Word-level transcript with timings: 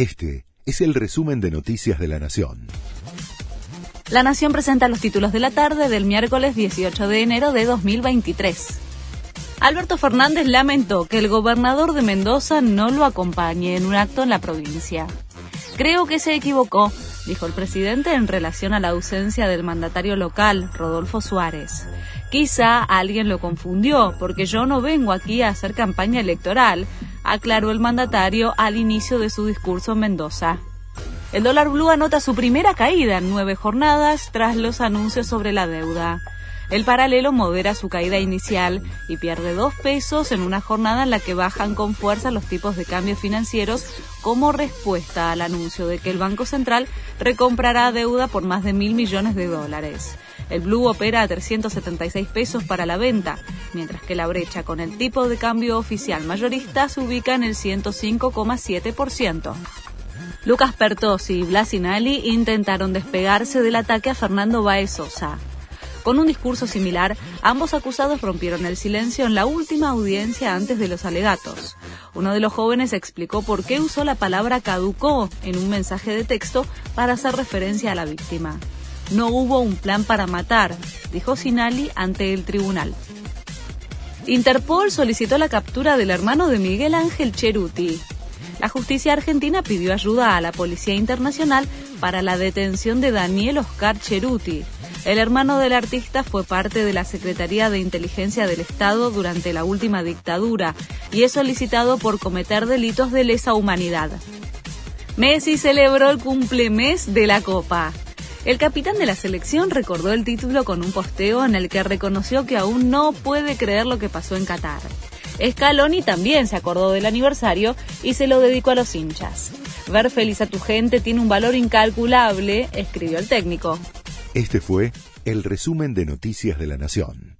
Este 0.00 0.46
es 0.64 0.80
el 0.80 0.94
resumen 0.94 1.42
de 1.42 1.50
Noticias 1.50 1.98
de 1.98 2.08
la 2.08 2.18
Nación. 2.18 2.68
La 4.08 4.22
Nación 4.22 4.50
presenta 4.50 4.88
los 4.88 4.98
títulos 4.98 5.30
de 5.30 5.40
la 5.40 5.50
tarde 5.50 5.90
del 5.90 6.06
miércoles 6.06 6.56
18 6.56 7.06
de 7.06 7.20
enero 7.20 7.52
de 7.52 7.66
2023. 7.66 8.78
Alberto 9.60 9.98
Fernández 9.98 10.46
lamentó 10.46 11.04
que 11.04 11.18
el 11.18 11.28
gobernador 11.28 11.92
de 11.92 12.00
Mendoza 12.00 12.62
no 12.62 12.88
lo 12.88 13.04
acompañe 13.04 13.76
en 13.76 13.84
un 13.84 13.94
acto 13.94 14.22
en 14.22 14.30
la 14.30 14.38
provincia. 14.38 15.06
Creo 15.76 16.06
que 16.06 16.18
se 16.18 16.34
equivocó, 16.34 16.90
dijo 17.26 17.44
el 17.44 17.52
presidente 17.52 18.14
en 18.14 18.26
relación 18.26 18.72
a 18.72 18.80
la 18.80 18.88
ausencia 18.88 19.48
del 19.48 19.64
mandatario 19.64 20.16
local, 20.16 20.70
Rodolfo 20.72 21.20
Suárez. 21.20 21.86
Quizá 22.30 22.82
alguien 22.82 23.28
lo 23.28 23.38
confundió, 23.38 24.14
porque 24.18 24.46
yo 24.46 24.64
no 24.64 24.80
vengo 24.80 25.12
aquí 25.12 25.42
a 25.42 25.48
hacer 25.48 25.74
campaña 25.74 26.20
electoral, 26.20 26.86
aclaró 27.30 27.70
el 27.70 27.78
mandatario 27.78 28.54
al 28.56 28.76
inicio 28.76 29.20
de 29.20 29.30
su 29.30 29.46
discurso 29.46 29.92
en 29.92 30.00
Mendoza. 30.00 30.58
El 31.32 31.44
dólar 31.44 31.68
blue 31.68 31.88
anota 31.88 32.18
su 32.18 32.34
primera 32.34 32.74
caída 32.74 33.18
en 33.18 33.30
nueve 33.30 33.54
jornadas 33.54 34.30
tras 34.32 34.56
los 34.56 34.80
anuncios 34.80 35.28
sobre 35.28 35.52
la 35.52 35.68
deuda. 35.68 36.20
El 36.70 36.84
paralelo 36.84 37.30
modera 37.30 37.76
su 37.76 37.88
caída 37.88 38.18
inicial 38.18 38.82
y 39.08 39.16
pierde 39.16 39.54
dos 39.54 39.74
pesos 39.74 40.32
en 40.32 40.40
una 40.40 40.60
jornada 40.60 41.04
en 41.04 41.10
la 41.10 41.20
que 41.20 41.34
bajan 41.34 41.76
con 41.76 41.94
fuerza 41.94 42.32
los 42.32 42.46
tipos 42.46 42.74
de 42.74 42.84
cambio 42.84 43.14
financieros 43.14 43.84
como 44.22 44.50
respuesta 44.50 45.30
al 45.30 45.40
anuncio 45.40 45.86
de 45.86 45.98
que 45.98 46.10
el 46.10 46.18
Banco 46.18 46.46
Central 46.46 46.88
recomprará 47.20 47.92
deuda 47.92 48.26
por 48.26 48.42
más 48.42 48.64
de 48.64 48.72
mil 48.72 48.94
millones 48.94 49.36
de 49.36 49.46
dólares. 49.46 50.16
El 50.50 50.62
blue 50.62 50.86
opera 50.86 51.22
a 51.22 51.28
376 51.28 52.28
pesos 52.28 52.64
para 52.64 52.86
la 52.86 52.96
venta, 52.96 53.38
mientras 53.72 54.02
que 54.02 54.14
la 54.14 54.26
brecha 54.26 54.64
con 54.64 54.80
el 54.80 54.98
tipo 54.98 55.28
de 55.28 55.36
cambio 55.36 55.78
oficial 55.78 56.24
mayorista 56.24 56.88
se 56.88 57.00
ubica 57.00 57.34
en 57.34 57.44
el 57.44 57.54
105,7%. 57.54 59.54
Lucas 60.44 60.74
Pertosi 60.74 61.40
y 61.40 61.42
Blas 61.44 61.74
Inali 61.74 62.28
intentaron 62.30 62.92
despegarse 62.92 63.62
del 63.62 63.76
ataque 63.76 64.10
a 64.10 64.14
Fernando 64.14 64.62
Baez 64.62 64.90
Sosa. 64.90 65.38
Con 66.02 66.18
un 66.18 66.26
discurso 66.26 66.66
similar, 66.66 67.16
ambos 67.42 67.74
acusados 67.74 68.22
rompieron 68.22 68.64
el 68.64 68.76
silencio 68.76 69.26
en 69.26 69.34
la 69.34 69.44
última 69.44 69.90
audiencia 69.90 70.54
antes 70.54 70.78
de 70.78 70.88
los 70.88 71.04
alegatos. 71.04 71.76
Uno 72.14 72.32
de 72.32 72.40
los 72.40 72.54
jóvenes 72.54 72.94
explicó 72.94 73.42
por 73.42 73.64
qué 73.64 73.80
usó 73.80 74.04
la 74.04 74.14
palabra 74.14 74.60
caducó 74.60 75.28
en 75.42 75.58
un 75.58 75.68
mensaje 75.68 76.12
de 76.12 76.24
texto 76.24 76.64
para 76.94 77.12
hacer 77.12 77.36
referencia 77.36 77.92
a 77.92 77.94
la 77.94 78.06
víctima. 78.06 78.58
No 79.10 79.28
hubo 79.28 79.60
un 79.60 79.76
plan 79.76 80.04
para 80.04 80.26
matar, 80.26 80.76
dijo 81.12 81.36
Sinali 81.36 81.90
ante 81.94 82.32
el 82.32 82.44
tribunal. 82.44 82.94
Interpol 84.26 84.90
solicitó 84.92 85.38
la 85.38 85.48
captura 85.48 85.96
del 85.96 86.10
hermano 86.10 86.48
de 86.48 86.58
Miguel 86.58 86.94
Ángel 86.94 87.32
Cheruti. 87.32 88.00
La 88.60 88.68
justicia 88.68 89.14
argentina 89.14 89.62
pidió 89.62 89.92
ayuda 89.92 90.36
a 90.36 90.40
la 90.40 90.52
Policía 90.52 90.94
Internacional 90.94 91.66
para 91.98 92.22
la 92.22 92.36
detención 92.36 93.00
de 93.00 93.10
Daniel 93.10 93.58
Oscar 93.58 93.98
Cheruti. 93.98 94.62
El 95.06 95.18
hermano 95.18 95.58
del 95.58 95.72
artista 95.72 96.22
fue 96.22 96.44
parte 96.44 96.84
de 96.84 96.92
la 96.92 97.04
Secretaría 97.04 97.70
de 97.70 97.78
Inteligencia 97.78 98.46
del 98.46 98.60
Estado 98.60 99.10
durante 99.10 99.54
la 99.54 99.64
última 99.64 100.02
dictadura 100.02 100.74
y 101.10 101.22
es 101.22 101.32
solicitado 101.32 101.96
por 101.96 102.18
cometer 102.18 102.66
delitos 102.66 103.10
de 103.10 103.24
lesa 103.24 103.54
humanidad. 103.54 104.10
Messi 105.16 105.56
celebró 105.56 106.10
el 106.10 106.18
cumplemes 106.18 107.14
de 107.14 107.26
la 107.26 107.40
Copa. 107.40 107.92
El 108.44 108.56
capitán 108.56 108.96
de 108.96 109.04
la 109.04 109.14
selección 109.14 109.70
recordó 109.70 110.12
el 110.12 110.24
título 110.24 110.64
con 110.64 110.82
un 110.82 110.92
posteo 110.92 111.44
en 111.44 111.54
el 111.54 111.68
que 111.68 111.82
reconoció 111.82 112.46
que 112.46 112.56
aún 112.56 112.90
no 112.90 113.12
puede 113.12 113.56
creer 113.56 113.84
lo 113.84 113.98
que 113.98 114.08
pasó 114.08 114.34
en 114.34 114.46
Qatar. 114.46 114.80
Scaloni 115.46 116.02
también 116.02 116.46
se 116.46 116.56
acordó 116.56 116.90
del 116.92 117.06
aniversario 117.06 117.76
y 118.02 118.14
se 118.14 118.26
lo 118.26 118.40
dedicó 118.40 118.70
a 118.70 118.76
los 118.76 118.94
hinchas. 118.94 119.52
Ver 119.90 120.10
feliz 120.10 120.40
a 120.40 120.46
tu 120.46 120.58
gente 120.58 121.00
tiene 121.00 121.20
un 121.20 121.28
valor 121.28 121.54
incalculable, 121.54 122.68
escribió 122.72 123.18
el 123.18 123.28
técnico. 123.28 123.78
Este 124.32 124.60
fue 124.60 124.92
el 125.24 125.44
resumen 125.44 125.92
de 125.92 126.06
Noticias 126.06 126.58
de 126.58 126.66
la 126.66 126.78
Nación. 126.78 127.39